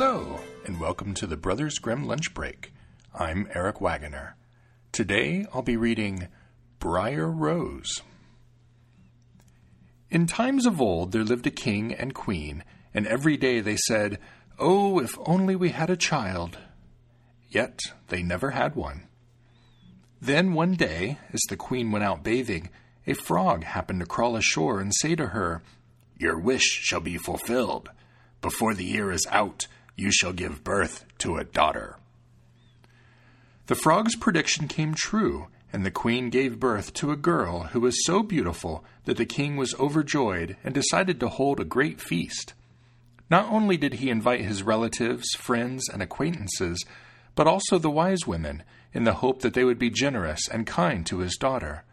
Hello, 0.00 0.38
and 0.64 0.78
welcome 0.78 1.12
to 1.14 1.26
the 1.26 1.36
Brothers 1.36 1.80
Grimm 1.80 2.04
Lunch 2.06 2.32
Break. 2.32 2.72
I'm 3.12 3.48
Eric 3.52 3.80
Wagoner. 3.80 4.36
Today 4.92 5.44
I'll 5.52 5.62
be 5.62 5.76
reading 5.76 6.28
Briar 6.78 7.28
Rose. 7.28 8.02
In 10.08 10.28
times 10.28 10.66
of 10.66 10.80
old 10.80 11.10
there 11.10 11.24
lived 11.24 11.48
a 11.48 11.50
king 11.50 11.92
and 11.92 12.14
queen, 12.14 12.62
and 12.94 13.08
every 13.08 13.36
day 13.36 13.58
they 13.58 13.74
said, 13.74 14.20
Oh, 14.56 15.00
if 15.00 15.18
only 15.26 15.56
we 15.56 15.70
had 15.70 15.90
a 15.90 15.96
child. 15.96 16.58
Yet 17.48 17.80
they 18.06 18.22
never 18.22 18.52
had 18.52 18.76
one. 18.76 19.08
Then 20.22 20.54
one 20.54 20.74
day, 20.74 21.18
as 21.32 21.40
the 21.48 21.56
queen 21.56 21.90
went 21.90 22.04
out 22.04 22.22
bathing, 22.22 22.70
a 23.04 23.14
frog 23.14 23.64
happened 23.64 23.98
to 23.98 24.06
crawl 24.06 24.36
ashore 24.36 24.78
and 24.78 24.94
say 24.94 25.16
to 25.16 25.26
her, 25.26 25.60
Your 26.16 26.38
wish 26.38 26.62
shall 26.62 27.00
be 27.00 27.16
fulfilled. 27.16 27.90
Before 28.40 28.74
the 28.74 28.84
year 28.84 29.10
is 29.10 29.26
out, 29.32 29.66
you 29.98 30.12
shall 30.12 30.32
give 30.32 30.64
birth 30.64 31.04
to 31.18 31.36
a 31.36 31.44
daughter. 31.44 31.96
The 33.66 33.74
frog's 33.74 34.16
prediction 34.16 34.68
came 34.68 34.94
true, 34.94 35.48
and 35.72 35.84
the 35.84 35.90
queen 35.90 36.30
gave 36.30 36.60
birth 36.60 36.94
to 36.94 37.10
a 37.10 37.16
girl 37.16 37.64
who 37.64 37.80
was 37.80 38.06
so 38.06 38.22
beautiful 38.22 38.84
that 39.04 39.18
the 39.18 39.26
king 39.26 39.56
was 39.56 39.74
overjoyed 39.74 40.56
and 40.64 40.72
decided 40.72 41.20
to 41.20 41.28
hold 41.28 41.60
a 41.60 41.64
great 41.64 42.00
feast. 42.00 42.54
Not 43.28 43.50
only 43.52 43.76
did 43.76 43.94
he 43.94 44.08
invite 44.08 44.40
his 44.40 44.62
relatives, 44.62 45.26
friends, 45.36 45.88
and 45.92 46.00
acquaintances, 46.00 46.82
but 47.34 47.46
also 47.46 47.76
the 47.76 47.90
wise 47.90 48.26
women, 48.26 48.62
in 48.94 49.04
the 49.04 49.14
hope 49.14 49.42
that 49.42 49.52
they 49.52 49.64
would 49.64 49.78
be 49.78 49.90
generous 49.90 50.48
and 50.48 50.66
kind 50.66 51.04
to 51.06 51.18
his 51.18 51.36
daughter. 51.36 51.84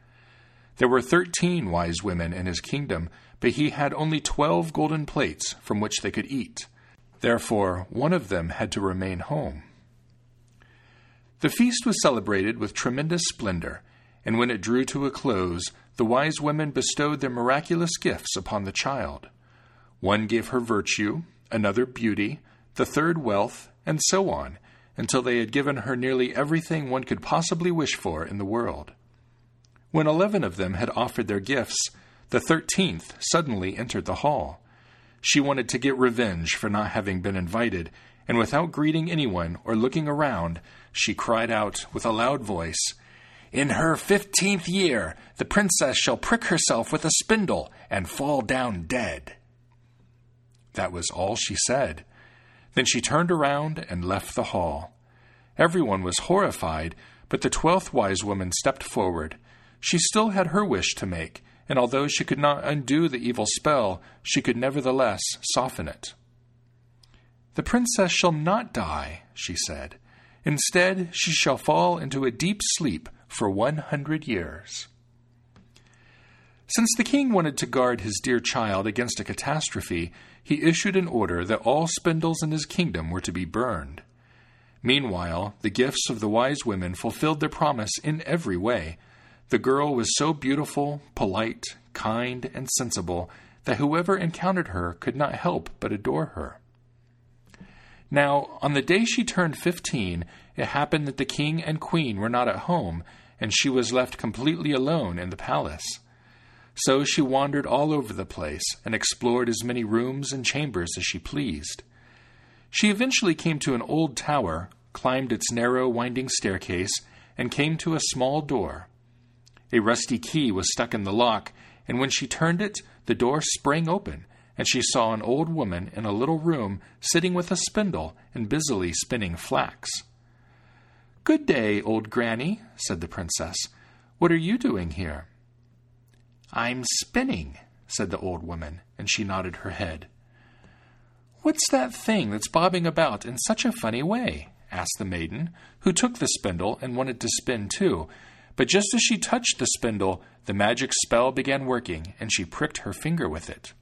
There 0.78 0.88
were 0.88 1.02
thirteen 1.02 1.72
wise 1.72 2.04
women 2.04 2.32
in 2.32 2.46
his 2.46 2.62
kingdom, 2.62 3.10
but 3.40 3.52
he 3.52 3.72
had 3.72 3.94
only 3.94 4.22
twelve 4.22 4.72
golden 4.72 5.06
plates 5.06 5.54
from 5.62 5.82
which 5.82 5.98
they 6.02 6.12
could 6.12 6.28
eat. 6.28 6.68
Therefore, 7.22 7.88
one 7.90 8.14
of 8.14 8.30
them 8.30 8.50
had 8.50 8.72
to 8.74 8.82
remain 8.82 9.20
home. 9.20 9.64
The 11.40 11.50
feast 11.50 11.86
was 11.86 12.02
celebrated 12.02 12.58
with 12.58 12.74
tremendous 12.74 13.22
splendor, 13.30 13.82
and 14.24 14.38
when 14.38 14.50
it 14.50 14.62
drew 14.62 14.86
to 14.86 15.06
a 15.06 15.12
close, 15.12 15.64
the 15.98 16.06
wise 16.06 16.42
women 16.42 16.72
bestowed 16.72 17.22
their 17.22 17.30
miraculous 17.30 17.98
gifts 17.98 18.36
upon 18.36 18.64
the 18.64 18.72
child. 18.72 19.30
One 20.00 20.28
gave 20.28 20.50
her 20.50 20.60
virtue, 20.60 21.24
another 21.52 21.86
beauty, 21.86 22.40
the 22.76 22.86
third 22.86 23.18
wealth, 23.18 23.70
and 23.86 24.00
so 24.06 24.30
on, 24.30 24.58
until 24.98 25.22
they 25.22 25.40
had 25.40 25.52
given 25.52 25.78
her 25.78 25.96
nearly 25.96 26.36
everything 26.36 26.90
one 26.90 27.04
could 27.04 27.22
possibly 27.22 27.72
wish 27.72 27.96
for 27.96 28.26
in 28.26 28.38
the 28.38 28.46
world. 28.46 28.92
When 29.92 30.08
eleven 30.08 30.44
of 30.44 30.58
them 30.58 30.74
had 30.74 30.90
offered 30.96 31.28
their 31.28 31.40
gifts, 31.40 31.78
the 32.30 32.40
thirteenth 32.40 33.16
suddenly 33.32 33.78
entered 33.78 34.06
the 34.06 34.16
hall. 34.16 34.62
She 35.26 35.40
wanted 35.40 35.68
to 35.70 35.80
get 35.80 35.98
revenge 35.98 36.56
for 36.56 36.70
not 36.70 36.92
having 36.92 37.22
been 37.22 37.36
invited, 37.36 37.90
and 38.28 38.38
without 38.38 38.72
greeting 38.72 39.10
anyone 39.10 39.58
or 39.64 39.76
looking 39.76 40.08
around, 40.08 40.62
she 40.92 41.16
cried 41.16 41.50
out 41.50 41.88
with 41.92 42.06
a 42.06 42.12
loud 42.12 42.44
voice, 42.44 42.94
In 43.52 43.70
her 43.70 43.96
fifteenth 43.96 44.70
year, 44.70 45.16
the 45.38 45.44
princess 45.44 45.98
shall 45.98 46.16
prick 46.16 46.44
herself 46.44 46.92
with 46.92 47.04
a 47.06 47.10
spindle 47.10 47.74
and 47.90 48.08
fall 48.08 48.44
down 48.44 48.84
dead. 48.84 49.36
That 50.74 50.92
was 50.92 51.10
all 51.10 51.36
she 51.36 51.56
said. 51.66 52.06
Then 52.76 52.86
she 52.86 53.02
turned 53.02 53.32
around 53.32 53.84
and 53.90 54.06
left 54.06 54.36
the 54.36 54.52
hall. 54.54 54.96
Everyone 55.58 56.04
was 56.04 56.20
horrified, 56.20 56.96
but 57.30 57.42
the 57.42 57.50
twelfth 57.50 57.92
wise 57.92 58.24
woman 58.24 58.52
stepped 58.52 58.84
forward. 58.84 59.38
She 59.80 59.98
still 59.98 60.30
had 60.30 60.48
her 60.48 60.64
wish 60.64 60.94
to 60.96 61.08
make, 61.08 61.44
and 61.68 61.80
although 61.80 62.08
she 62.08 62.24
could 62.24 62.40
not 62.40 62.64
undo 62.64 63.08
the 63.08 63.18
evil 63.18 63.46
spell, 63.48 64.02
she 64.22 64.42
could 64.42 64.58
nevertheless 64.58 65.22
soften 65.54 65.88
it. 65.88 66.14
The 67.56 67.64
princess 67.64 68.12
shall 68.12 68.32
not 68.32 68.74
die, 68.74 69.24
she 69.34 69.56
said. 69.56 69.96
Instead, 70.44 71.10
she 71.12 71.32
shall 71.32 71.58
fall 71.58 71.98
into 71.98 72.26
a 72.26 72.32
deep 72.32 72.62
sleep 72.64 73.10
for 73.28 73.50
one 73.50 73.78
hundred 73.78 74.28
years. 74.28 74.88
Since 76.68 76.90
the 76.98 77.04
king 77.04 77.32
wanted 77.32 77.58
to 77.58 77.66
guard 77.66 78.02
his 78.02 78.20
dear 78.24 78.40
child 78.40 78.88
against 78.88 79.20
a 79.20 79.24
catastrophe, 79.24 80.12
he 80.44 80.64
issued 80.64 80.96
an 80.96 81.08
order 81.08 81.46
that 81.46 81.62
all 81.62 81.88
spindles 81.88 82.42
in 82.44 82.52
his 82.52 82.66
kingdom 82.66 83.10
were 83.10 83.22
to 83.22 83.32
be 83.32 83.46
burned. 83.46 84.02
Meanwhile, 84.84 85.56
the 85.62 85.70
gifts 85.70 86.10
of 86.10 86.20
the 86.20 86.30
wise 86.30 86.66
women 86.66 86.94
fulfilled 86.94 87.40
their 87.40 87.50
promise 87.50 87.98
in 88.04 88.22
every 88.28 88.58
way. 88.58 88.98
The 89.50 89.60
girl 89.60 89.94
was 89.94 90.16
so 90.18 90.34
beautiful, 90.34 91.02
polite, 91.14 91.64
kind, 91.94 92.50
and 92.54 92.70
sensible 92.70 93.30
that 93.66 93.78
whoever 93.78 94.18
encountered 94.18 94.70
her 94.70 94.94
could 95.00 95.16
not 95.16 95.36
help 95.36 95.70
but 95.80 95.92
adore 95.92 96.28
her. 96.28 96.60
Now, 98.10 98.60
on 98.62 98.74
the 98.74 98.82
day 98.82 99.06
she 99.06 99.24
turned 99.24 99.58
fifteen, 99.58 100.26
it 100.56 100.68
happened 100.68 101.08
that 101.08 101.18
the 101.18 101.26
king 101.26 101.64
and 101.64 101.80
queen 101.80 102.18
were 102.18 102.30
not 102.30 102.48
at 102.48 102.60
home, 102.60 103.04
and 103.40 103.54
she 103.54 103.70
was 103.70 103.94
left 103.94 104.18
completely 104.18 104.72
alone 104.72 105.20
in 105.20 105.30
the 105.30 105.38
palace. 105.38 105.86
So 106.76 107.04
she 107.04 107.22
wandered 107.22 107.66
all 107.66 107.94
over 107.94 108.14
the 108.14 108.26
place 108.26 108.64
and 108.84 108.94
explored 108.94 109.50
as 109.50 109.64
many 109.64 109.84
rooms 109.84 110.34
and 110.34 110.46
chambers 110.46 110.92
as 110.98 111.04
she 111.04 111.20
pleased. 111.20 111.84
She 112.70 112.90
eventually 112.90 113.36
came 113.36 113.60
to 113.60 113.76
an 113.76 113.82
old 113.82 114.18
tower, 114.18 114.70
climbed 114.92 115.32
its 115.32 115.52
narrow, 115.52 115.88
winding 115.88 116.30
staircase, 116.30 116.92
and 117.38 117.52
came 117.52 117.78
to 117.78 117.96
a 117.96 118.02
small 118.02 118.42
door. 118.42 118.88
A 119.76 119.82
rusty 119.82 120.18
key 120.18 120.54
was 120.54 120.72
stuck 120.72 120.94
in 120.94 121.04
the 121.04 121.12
lock, 121.12 121.52
and 121.86 122.00
when 122.00 122.10
she 122.10 122.28
turned 122.28 122.62
it, 122.62 122.80
the 123.08 123.14
door 123.14 123.42
sprang 123.42 123.90
open, 123.90 124.26
and 124.58 124.66
she 124.66 124.82
saw 124.82 125.14
an 125.14 125.22
old 125.22 125.50
woman 125.50 125.92
in 125.94 126.06
a 126.06 126.14
little 126.14 126.40
room 126.40 126.80
sitting 127.02 127.34
with 127.34 127.52
a 127.52 127.58
spindle 127.58 128.16
and 128.34 128.48
busily 128.48 128.94
spinning 128.94 129.36
flax. 129.36 129.90
Good 131.26 131.46
day, 131.46 131.82
old 131.82 132.10
granny, 132.10 132.62
said 132.78 133.02
the 133.02 133.10
princess. 133.10 133.58
What 134.18 134.32
are 134.32 134.38
you 134.38 134.58
doing 134.58 134.92
here? 134.92 135.28
I'm 136.54 136.86
spinning, 137.02 137.58
said 137.86 138.12
the 138.12 138.20
old 138.20 138.44
woman, 138.44 138.80
and 138.98 139.10
she 139.10 139.26
nodded 139.26 139.58
her 139.58 139.72
head. 139.72 140.08
What's 141.42 141.70
that 141.72 141.94
thing 141.94 142.32
that's 142.32 142.48
bobbing 142.48 142.88
about 142.88 143.26
in 143.26 143.38
such 143.40 143.66
a 143.66 143.74
funny 143.74 144.04
way? 144.04 144.54
asked 144.72 144.96
the 145.00 145.04
maiden, 145.04 145.50
who 145.80 145.92
took 145.92 146.20
the 146.20 146.30
spindle 146.30 146.80
and 146.82 146.96
wanted 146.96 147.20
to 147.20 147.28
spin 147.28 147.68
too. 147.68 148.08
But 148.56 148.68
just 148.68 148.94
as 148.94 149.02
she 149.02 149.18
touched 149.18 149.60
the 149.60 149.68
spindle, 149.68 150.22
the 150.46 150.54
magic 150.54 150.94
spell 150.94 151.32
began 151.32 151.66
working, 151.66 152.14
and 152.20 152.32
she 152.32 152.46
pricked 152.46 152.80
her 152.80 152.94
finger 152.94 153.28
with 153.28 153.50
it. 153.50 153.74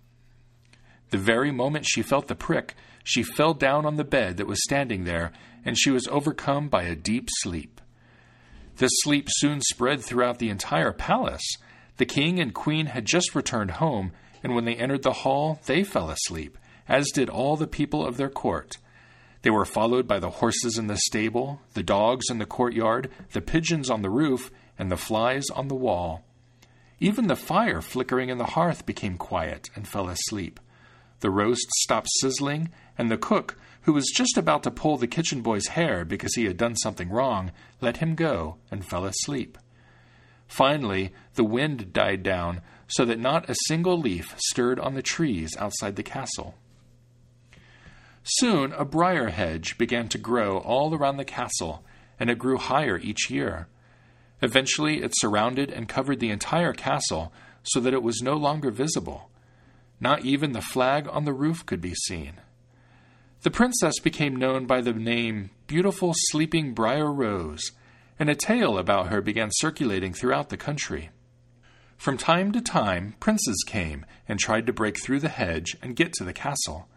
The 1.12 1.18
very 1.18 1.52
moment 1.52 1.86
she 1.86 2.02
felt 2.02 2.28
the 2.28 2.36
prick, 2.36 2.76
she 3.04 3.22
fell 3.22 3.54
down 3.54 3.86
on 3.86 3.98
the 3.98 4.04
bed 4.04 4.38
that 4.38 4.48
was 4.48 4.64
standing 4.64 5.04
there, 5.04 5.32
and 5.64 5.78
she 5.78 5.92
was 5.92 6.08
overcome 6.08 6.70
by 6.70 6.84
a 6.84 6.96
deep 6.96 7.28
sleep. 7.42 7.82
This 8.78 8.92
sleep 9.04 9.28
soon 9.30 9.62
spread 9.62 10.02
throughout 10.02 10.40
the 10.40 10.50
entire 10.50 10.92
palace. 10.92 11.46
The 11.98 12.06
king 12.06 12.40
and 12.40 12.54
queen 12.54 12.88
had 12.88 13.06
just 13.06 13.36
returned 13.36 13.72
home, 13.72 14.12
and 14.42 14.56
when 14.56 14.66
they 14.66 14.76
entered 14.76 15.04
the 15.04 15.14
hall, 15.14 15.60
they 15.68 15.84
fell 15.84 16.10
asleep, 16.10 16.58
as 16.88 17.12
did 17.12 17.30
all 17.30 17.56
the 17.56 17.68
people 17.68 18.06
of 18.06 18.18
their 18.18 18.30
court. 18.30 18.78
They 19.44 19.52
were 19.52 19.66
followed 19.66 20.08
by 20.08 20.20
the 20.20 20.30
horses 20.30 20.78
in 20.78 20.88
the 20.88 20.98
stable, 20.98 21.62
the 21.74 21.84
dogs 21.84 22.30
in 22.32 22.40
the 22.40 22.46
courtyard, 22.46 23.12
the 23.34 23.42
pigeons 23.42 23.90
on 23.90 24.02
the 24.02 24.10
roof, 24.10 24.50
and 24.78 24.92
the 24.92 24.98
flies 24.98 25.46
on 25.54 25.68
the 25.68 25.76
wall. 25.76 26.24
Even 27.00 27.28
the 27.28 27.36
fire 27.36 27.82
flickering 27.82 28.30
in 28.30 28.38
the 28.38 28.46
hearth 28.46 28.86
became 28.86 29.18
quiet 29.18 29.70
and 29.76 29.88
fell 29.88 30.08
asleep. 30.08 30.60
The 31.20 31.30
roast 31.30 31.68
stopped 31.82 32.10
sizzling, 32.20 32.70
and 32.98 33.10
the 33.10 33.18
cook, 33.18 33.58
who 33.82 33.94
was 33.94 34.12
just 34.16 34.38
about 34.38 34.64
to 34.64 34.72
pull 34.72 34.98
the 34.98 35.08
kitchen 35.08 35.42
boy's 35.42 35.68
hair 35.68 36.06
because 36.06 36.36
he 36.36 36.46
had 36.46 36.58
done 36.58 36.75
something 36.75 37.10
wrong, 37.10 37.52
let 37.81 37.98
him 37.98 38.16
go 38.16 38.58
and 38.72 38.86
fell 38.86 39.06
asleep. 39.06 39.58
Finally, 40.48 41.12
the 41.36 41.44
wind 41.44 41.92
died 41.94 42.24
down 42.24 42.62
so 42.88 43.06
that 43.06 43.19
not 43.19 43.50
a 43.50 43.56
single 43.68 44.00
leaf 44.00 44.36
stirred 44.38 44.80
on 44.80 44.94
the 44.94 45.02
trees 45.02 45.56
outside 45.58 45.96
the 45.96 46.04
castle. 46.04 46.56
Soon 48.24 48.72
a 48.74 48.86
briar 48.86 49.30
hedge 49.30 49.78
began 49.78 50.08
to 50.10 50.18
grow 50.18 50.60
all 50.60 50.94
around 50.94 51.18
the 51.18 51.26
castle, 51.26 51.84
and 52.19 52.30
it 52.30 52.38
grew 52.38 52.58
higher 52.58 52.98
each 52.98 53.30
year. 53.30 53.68
Eventually, 54.44 55.01
it 55.01 55.13
surrounded 55.16 55.72
and 55.72 55.88
covered 55.88 56.19
the 56.19 56.30
entire 56.30 56.74
castle 56.74 57.31
so 57.63 57.80
that 57.80 57.94
it 57.94 58.04
was 58.04 58.22
no 58.22 58.34
longer 58.34 58.72
visible. 58.72 59.30
Not 60.01 60.25
even 60.25 60.51
the 60.51 60.62
flag 60.62 61.07
on 61.10 61.24
the 61.24 61.31
roof 61.31 61.66
could 61.66 61.80
be 61.80 61.95
seen. 61.95 62.34
The 63.44 63.51
princess 63.51 64.00
became 64.00 64.36
known 64.36 64.66
by 64.66 64.81
the 64.81 64.92
name 64.92 65.51
Beautiful 65.66 66.12
Sleeping 66.13 66.74
Briar 66.74 67.10
Rose, 67.10 67.72
and 68.19 68.30
a 68.30 68.36
tale 68.36 68.78
about 68.78 69.07
her 69.07 69.22
began 69.22 69.50
circulating 69.54 70.13
throughout 70.13 70.50
the 70.50 70.57
country. 70.57 71.10
From 71.95 72.18
time 72.18 72.51
to 72.51 72.60
time, 72.60 73.16
princes 73.22 73.63
came 73.66 74.06
and 74.28 74.40
tried 74.40 74.66
to 74.66 74.74
break 74.74 75.01
through 75.01 75.22
the 75.22 75.30
hedge 75.30 75.78
and 75.81 75.95
get 75.95 76.12
to 76.13 76.25
the 76.25 76.34
castle. 76.34 76.90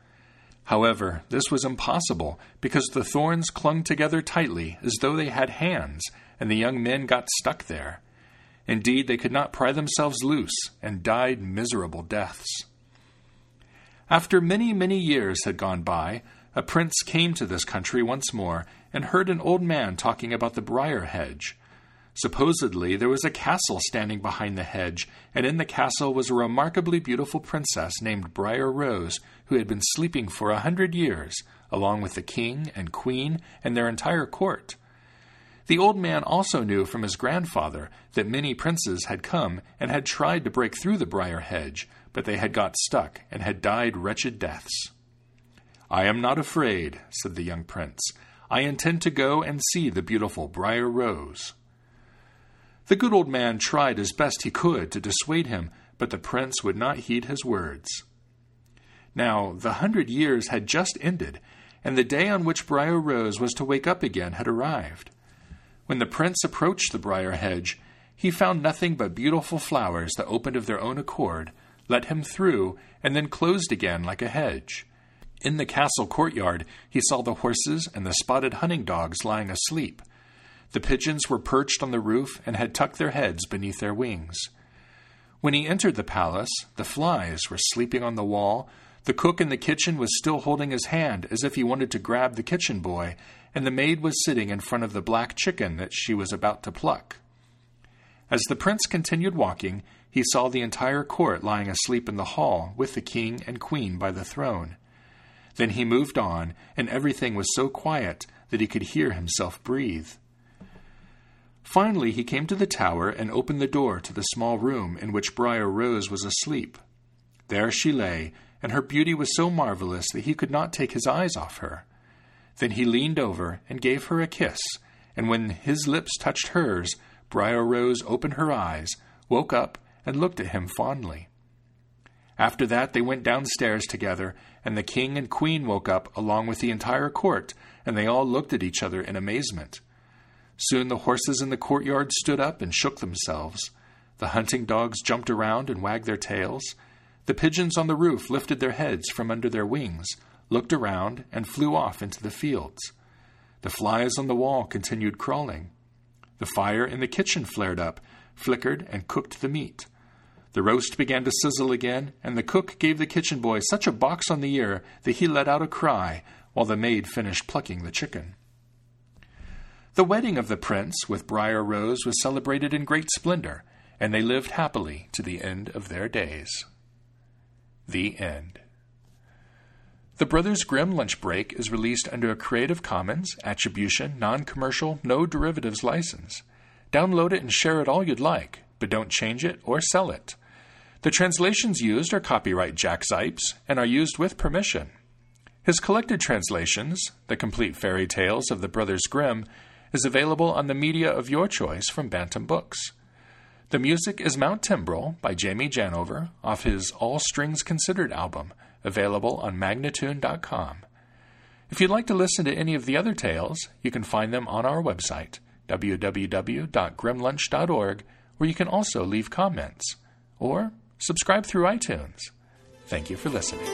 However, 0.65 1.23
this 1.29 1.49
was 1.49 1.65
impossible 1.65 2.41
because 2.61 2.87
the 2.87 3.05
thorns 3.05 3.51
clung 3.51 3.85
together 3.85 4.21
tightly 4.21 4.81
as 4.83 4.95
though 5.01 5.15
they 5.15 5.29
had 5.29 5.49
hands, 5.51 6.03
and 6.39 6.51
the 6.51 6.57
young 6.57 6.83
men 6.83 7.07
got 7.07 7.29
stuck 7.39 7.65
there. 7.65 8.01
Indeed, 8.67 9.07
they 9.07 9.17
could 9.17 9.33
not 9.33 9.53
pry 9.53 9.73
themselves 9.73 10.25
loose 10.25 10.57
and 10.83 11.03
died 11.03 11.41
miserable 11.41 12.03
deaths. 12.03 12.65
After 14.11 14.41
many, 14.41 14.73
many 14.73 14.99
years 14.99 15.45
had 15.45 15.57
gone 15.57 15.83
by, 15.83 16.23
a 16.55 16.63
prince 16.63 16.95
came 17.05 17.35
to 17.35 17.47
this 17.47 17.65
country 17.65 18.03
once 18.03 18.33
more 18.33 18.67
and 18.93 19.07
heard 19.07 19.29
an 19.29 19.41
old 19.41 19.63
man 19.63 19.97
talking 19.97 20.33
about 20.33 20.55
the 20.55 20.63
briar 20.63 21.03
hedge. 21.03 21.57
Supposedly, 22.15 22.97
there 22.97 23.11
was 23.11 23.25
a 23.25 23.31
castle 23.31 23.79
standing 23.81 24.21
behind 24.21 24.57
the 24.57 24.63
hedge, 24.63 25.07
and 25.35 25.45
in 25.45 25.59
the 25.59 25.67
castle 25.67 26.15
was 26.15 26.31
a 26.31 26.35
remarkably 26.35 26.99
beautiful 26.99 27.41
princess 27.41 28.01
named 28.01 28.33
Briar 28.33 28.73
Rose, 28.73 29.21
who 29.47 29.59
had 29.59 29.67
been 29.67 29.83
sleeping 29.83 30.29
for 30.29 30.51
a 30.51 30.61
hundred 30.61 30.95
years, 30.95 31.35
along 31.71 32.01
with 32.01 32.15
the 32.15 32.23
king 32.23 32.73
and 32.75 32.91
queen 32.91 33.41
and 33.63 33.77
their 33.77 33.87
entire 33.87 34.25
court. 34.25 34.77
The 35.67 35.79
old 35.79 35.97
man 35.97 36.23
also 36.23 36.63
knew 36.63 36.85
from 36.85 37.03
his 37.03 37.17
grandfather 37.17 37.91
that 38.13 38.29
many 38.29 38.55
princes 38.55 39.07
had 39.07 39.23
come 39.23 39.61
and 39.81 39.91
had 39.91 40.07
tried 40.07 40.45
to 40.45 40.51
break 40.51 40.77
through 40.81 40.99
the 40.99 41.07
briar 41.07 41.41
hedge, 41.41 41.89
but 42.13 42.25
they 42.25 42.37
had 42.37 42.53
got 42.53 42.77
stuck 42.77 43.23
and 43.31 43.43
had 43.43 43.61
died 43.61 43.97
wretched 43.97 44.39
deaths. 44.39 44.93
I 45.91 46.05
am 46.05 46.21
not 46.21 46.39
afraid, 46.39 47.01
said 47.11 47.35
the 47.35 47.43
young 47.43 47.65
prince. 47.65 48.01
I 48.49 48.61
intend 48.61 49.03
to 49.03 49.11
go 49.11 49.43
and 49.43 49.61
see 49.73 49.91
the 49.91 50.03
beautiful 50.03 50.47
Briar 50.47 50.89
Rose. 50.89 51.55
The 52.87 52.97
good 52.97 53.13
old 53.13 53.29
man 53.29 53.59
tried 53.59 53.99
as 53.99 54.13
best 54.13 54.43
he 54.43 54.51
could 54.51 54.93
to 54.93 55.01
dissuade 55.01 55.49
him, 55.49 55.71
but 55.99 56.11
the 56.11 56.19
prince 56.19 56.63
would 56.63 56.77
not 56.77 56.99
heed 56.99 57.25
his 57.25 57.45
words. 57.45 57.89
Now, 59.17 59.55
the 59.59 59.75
hundred 59.75 60.09
years 60.09 60.49
had 60.49 60.69
just 60.69 60.97
ended, 61.01 61.41
and 61.83 61.99
the 61.99 62.05
day 62.05 62.29
on 62.29 62.45
which 62.45 62.67
Briar 62.67 63.01
Rose 63.01 63.41
was 63.41 63.53
to 63.55 63.65
wake 63.65 63.89
up 63.89 64.05
again 64.05 64.33
had 64.33 64.47
arrived. 64.47 65.11
When 65.87 65.99
the 65.99 66.07
prince 66.07 66.43
approached 66.45 66.93
the 66.93 66.99
briar 66.99 67.33
hedge, 67.33 67.79
he 68.15 68.31
found 68.31 68.63
nothing 68.63 68.97
but 68.97 69.15
beautiful 69.15 69.59
flowers 69.59 70.13
that 70.17 70.27
opened 70.27 70.57
of 70.57 70.67
their 70.67 70.81
own 70.81 70.99
accord, 70.99 71.53
let 71.89 72.07
him 72.07 72.23
through, 72.23 72.79
and 73.03 73.15
then 73.15 73.29
closed 73.29 73.71
again 73.71 74.03
like 74.03 74.23
a 74.23 74.29
hedge. 74.29 74.87
In 75.43 75.59
the 75.59 75.67
castle 75.67 76.07
courtyard, 76.07 76.65
he 76.89 77.01
saw 77.03 77.23
the 77.23 77.35
horses 77.35 77.89
and 77.95 78.07
the 78.07 78.15
spotted 78.15 78.55
hunting 78.55 78.85
dogs 78.85 79.25
lying 79.25 79.51
asleep. 79.51 80.03
The 80.73 80.81
pigeons 80.81 81.29
were 81.31 81.39
perched 81.39 81.83
on 81.83 81.91
the 81.91 82.01
roof 82.01 82.41
and 82.45 82.57
had 82.57 82.75
tucked 82.75 82.99
their 82.99 83.11
heads 83.11 83.47
beneath 83.47 83.79
their 83.79 83.95
wings. 83.95 84.37
When 85.41 85.55
he 85.55 85.69
entered 85.69 85.95
the 85.95 86.03
palace, 86.03 86.51
the 86.77 86.85
flies 86.85 87.43
were 87.51 87.59
sleeping 87.59 88.03
on 88.03 88.15
the 88.15 88.25
wall, 88.25 88.69
the 89.05 89.15
cook 89.15 89.41
in 89.41 89.51
the 89.51 89.57
kitchen 89.57 89.99
was 89.99 90.19
still 90.19 90.41
holding 90.41 90.73
his 90.73 90.87
hand 90.87 91.29
as 91.31 91.45
if 91.45 91.55
he 91.55 91.63
wanted 91.63 91.93
to 91.93 92.01
grab 92.01 92.35
the 92.35 92.43
kitchen 92.43 92.81
boy, 92.81 93.15
and 93.57 93.67
the 93.67 93.71
maid 93.71 94.03
was 94.03 94.23
sitting 94.23 94.51
in 94.51 94.61
front 94.61 94.85
of 94.85 94.93
the 94.93 95.01
black 95.01 95.35
chicken 95.35 95.79
that 95.79 95.89
she 95.91 96.13
was 96.13 96.31
about 96.31 96.63
to 96.63 96.71
pluck. 96.71 97.17
As 98.31 98.43
the 98.43 98.55
prince 98.55 98.85
continued 98.85 99.35
walking, 99.35 99.83
he 100.11 100.23
saw 100.27 100.49
the 100.49 100.61
entire 100.61 101.03
court 101.03 101.43
lying 101.43 101.71
asleep 101.71 102.07
in 102.07 102.17
the 102.17 102.37
hall 102.37 102.75
with 102.77 102.93
the 102.93 103.01
king 103.01 103.43
and 103.47 103.59
queen 103.59 103.97
by 103.97 104.11
the 104.11 104.27
throne. 104.27 104.77
Then 105.55 105.71
he 105.71 105.87
moved 105.87 106.19
on, 106.19 106.53
and 106.77 106.91
everything 106.91 107.35
was 107.35 107.47
so 107.55 107.71
quiet 107.71 108.27
that 108.51 108.61
he 108.61 108.67
could 108.67 108.83
hear 108.83 109.13
himself 109.13 109.65
breathe. 109.65 110.11
Finally, 111.63 112.13
he 112.13 112.25
came 112.25 112.47
to 112.49 112.55
the 112.55 112.67
tower 112.67 113.09
and 113.09 113.31
opened 113.31 113.63
the 113.63 113.67
door 113.67 114.01
to 114.01 114.13
the 114.13 114.23
small 114.23 114.59
room 114.59 114.99
in 115.01 115.13
which 115.13 115.35
Briar 115.35 115.71
Rose 115.71 116.11
was 116.11 116.27
asleep. 116.27 116.77
There 117.49 117.71
she 117.71 117.91
lay, 117.91 118.35
and 118.63 118.73
her 118.73 118.83
beauty 118.83 119.15
was 119.15 119.35
so 119.35 119.49
marvelous 119.49 120.05
that 120.13 120.25
he 120.25 120.35
could 120.35 120.51
not 120.51 120.75
take 120.75 120.93
his 120.93 121.07
eyes 121.07 121.37
off 121.37 121.59
her. 121.59 121.87
Then 122.59 122.73
he 122.73 122.85
leaned 122.85 123.19
over 123.19 123.61
and 123.69 123.81
gave 123.81 124.05
her 124.07 124.21
a 124.21 124.27
kiss, 124.27 124.59
and 125.17 125.29
when 125.29 125.51
his 125.51 125.87
lips 125.87 126.17
touched 126.19 126.49
hers, 126.49 126.95
Briar 127.29 127.65
Rose 127.65 128.03
opened 128.07 128.35
her 128.35 128.53
eyes, 128.53 128.91
woke 129.29 129.53
up, 129.53 129.79
and 130.05 130.17
looked 130.17 130.41
at 130.41 130.49
him 130.49 130.69
fondly. 130.69 131.29
After 132.39 132.67
that, 132.67 132.93
they 132.93 133.01
went 133.01 133.23
downstairs 133.23 133.87
together, 133.87 134.35
and 134.65 134.77
the 134.77 134.83
king 134.83 135.17
and 135.17 135.31
queen 135.31 135.67
woke 135.67 135.89
up 135.89 136.15
along 136.17 136.47
with 136.47 136.61
the 136.61 136.71
entire 136.71 137.11
court, 137.11 137.55
and 137.85 137.97
they 137.97 138.07
all 138.07 138.27
looked 138.27 138.53
at 138.53 138.63
each 138.63 138.83
other 138.83 139.01
in 139.01 139.17
amazement. 139.17 139.81
Soon 140.59 140.89
the 140.89 140.99
horses 140.99 141.41
in 141.41 141.51
the 141.51 141.57
courtyard 141.57 142.13
stood 142.13 142.41
up 142.41 142.63
and 142.63 142.75
shook 142.75 143.01
themselves. 143.01 143.71
The 144.19 144.29
hunting 144.29 144.65
dogs 144.65 145.03
jumped 145.03 145.29
around 145.29 145.69
and 145.69 145.83
wagged 145.83 146.07
their 146.07 146.17
tails. 146.17 146.75
The 147.27 147.35
pigeons 147.35 147.77
on 147.77 147.87
the 147.87 147.97
roof 147.97 148.31
lifted 148.31 148.61
their 148.61 148.73
heads 148.73 149.11
from 149.11 149.31
under 149.31 149.49
their 149.49 149.67
wings, 149.67 150.07
looked 150.49 150.73
around, 150.73 151.25
and 151.33 151.47
flew 151.47 151.75
off 151.75 152.03
into 152.03 152.23
the 152.23 152.31
fields. 152.31 152.93
The 153.63 153.71
flies 153.71 154.13
on 154.19 154.27
the 154.27 154.37
wall 154.37 154.65
continued 154.65 155.19
crawling. 155.19 155.71
The 156.39 156.47
fire 156.47 156.85
in 156.85 157.01
the 157.01 157.09
kitchen 157.09 157.45
flared 157.45 157.81
up, 157.81 158.01
flickered, 158.35 158.87
and 158.91 159.09
cooked 159.09 159.41
the 159.41 159.49
meat. 159.49 159.87
The 160.53 160.63
roast 160.63 160.97
began 160.97 161.25
to 161.25 161.33
sizzle 161.43 161.73
again, 161.73 162.13
and 162.23 162.37
the 162.37 162.43
cook 162.43 162.79
gave 162.79 162.99
the 162.99 163.07
kitchen 163.07 163.41
boy 163.41 163.61
such 163.61 163.87
a 163.87 163.93
box 163.93 164.31
on 164.31 164.41
the 164.41 164.55
ear 164.55 164.83
that 165.03 165.17
he 165.17 165.27
let 165.27 165.49
out 165.49 165.63
a 165.63 165.67
cry 165.67 166.23
while 166.53 166.67
the 166.67 166.77
maid 166.77 167.07
finished 167.07 167.47
plucking 167.47 167.85
the 167.85 167.91
chicken. 167.91 168.35
The 169.95 170.05
wedding 170.05 170.39
of 170.39 170.49
the 170.49 170.57
prince 170.57 171.09
with 171.09 171.27
Briar 171.27 171.65
Rose 171.65 172.05
was 172.07 172.23
celebrated 172.23 172.73
in 172.73 172.85
great 172.85 173.11
splendor, 173.11 173.65
and 173.99 174.13
they 174.13 174.23
lived 174.23 174.53
happily 174.53 175.09
to 175.13 175.23
the 175.23 175.43
end 175.43 175.71
of 175.71 175.89
their 175.89 176.09
days. 176.09 176.65
The 177.89 178.19
End. 178.19 178.61
The 180.19 180.25
Brothers 180.25 180.65
Grimm 180.65 180.93
Lunch 180.93 181.21
Break 181.21 181.53
is 181.59 181.71
released 181.71 182.09
under 182.11 182.31
a 182.31 182.37
Creative 182.37 182.83
Commons 182.83 183.37
Attribution, 183.45 184.19
Non 184.19 184.45
Commercial, 184.45 184.99
No 185.03 185.27
Derivatives 185.27 185.85
license. 185.85 186.43
Download 186.91 187.35
it 187.35 187.43
and 187.43 187.53
share 187.53 187.83
it 187.83 187.89
all 187.89 188.03
you'd 188.03 188.19
like, 188.19 188.61
but 188.79 188.89
don't 188.89 189.11
change 189.11 189.45
it 189.45 189.61
or 189.63 189.83
sell 189.83 190.11
it. 190.11 190.35
The 191.03 191.11
translations 191.11 191.83
used 191.83 192.15
are 192.15 192.21
copyright 192.21 192.77
Jack 192.77 193.03
Zipes 193.03 193.53
and 193.69 193.79
are 193.79 193.85
used 193.85 194.17
with 194.17 194.39
permission. 194.39 194.89
His 195.63 195.81
collected 195.81 196.19
translations, 196.19 197.11
The 197.27 197.37
Complete 197.37 197.77
Fairy 197.77 198.07
Tales 198.07 198.51
of 198.51 198.63
the 198.63 198.69
Brothers 198.69 199.03
Grimm, 199.11 199.45
is 199.93 200.07
available 200.07 200.51
on 200.51 200.67
the 200.67 200.75
media 200.75 201.13
of 201.13 201.29
your 201.29 201.47
choice 201.47 201.91
from 201.91 202.09
Bantam 202.09 202.47
Books. 202.47 202.93
The 203.69 203.79
music 203.79 204.23
is 204.23 204.39
Mount 204.39 204.63
Timbrel 204.63 205.17
by 205.21 205.35
Jamie 205.35 205.69
Janover 205.69 206.31
off 206.43 206.63
his 206.63 206.91
All 206.93 207.19
Strings 207.19 207.63
Considered 207.63 208.13
album, 208.13 208.55
available 208.87 209.41
on 209.43 209.57
Magnatune.com. 209.57 210.77
If 211.71 211.81
you'd 211.81 211.91
like 211.91 212.07
to 212.07 212.15
listen 212.15 212.45
to 212.45 212.55
any 212.55 212.75
of 212.75 212.87
the 212.87 212.97
other 212.97 213.13
tales, 213.13 213.59
you 213.83 213.91
can 213.91 214.05
find 214.05 214.33
them 214.33 214.49
on 214.49 214.65
our 214.65 214.83
website, 214.83 215.41
www.grimlunch.org, 215.69 218.05
where 218.37 218.49
you 218.49 218.55
can 218.55 218.69
also 218.69 219.05
leave 219.05 219.31
comments 219.31 219.97
or 220.39 220.71
subscribe 220.99 221.45
through 221.45 221.65
iTunes. 221.65 222.21
Thank 222.87 223.11
you 223.11 223.17
for 223.17 223.31
listening. 223.31 223.67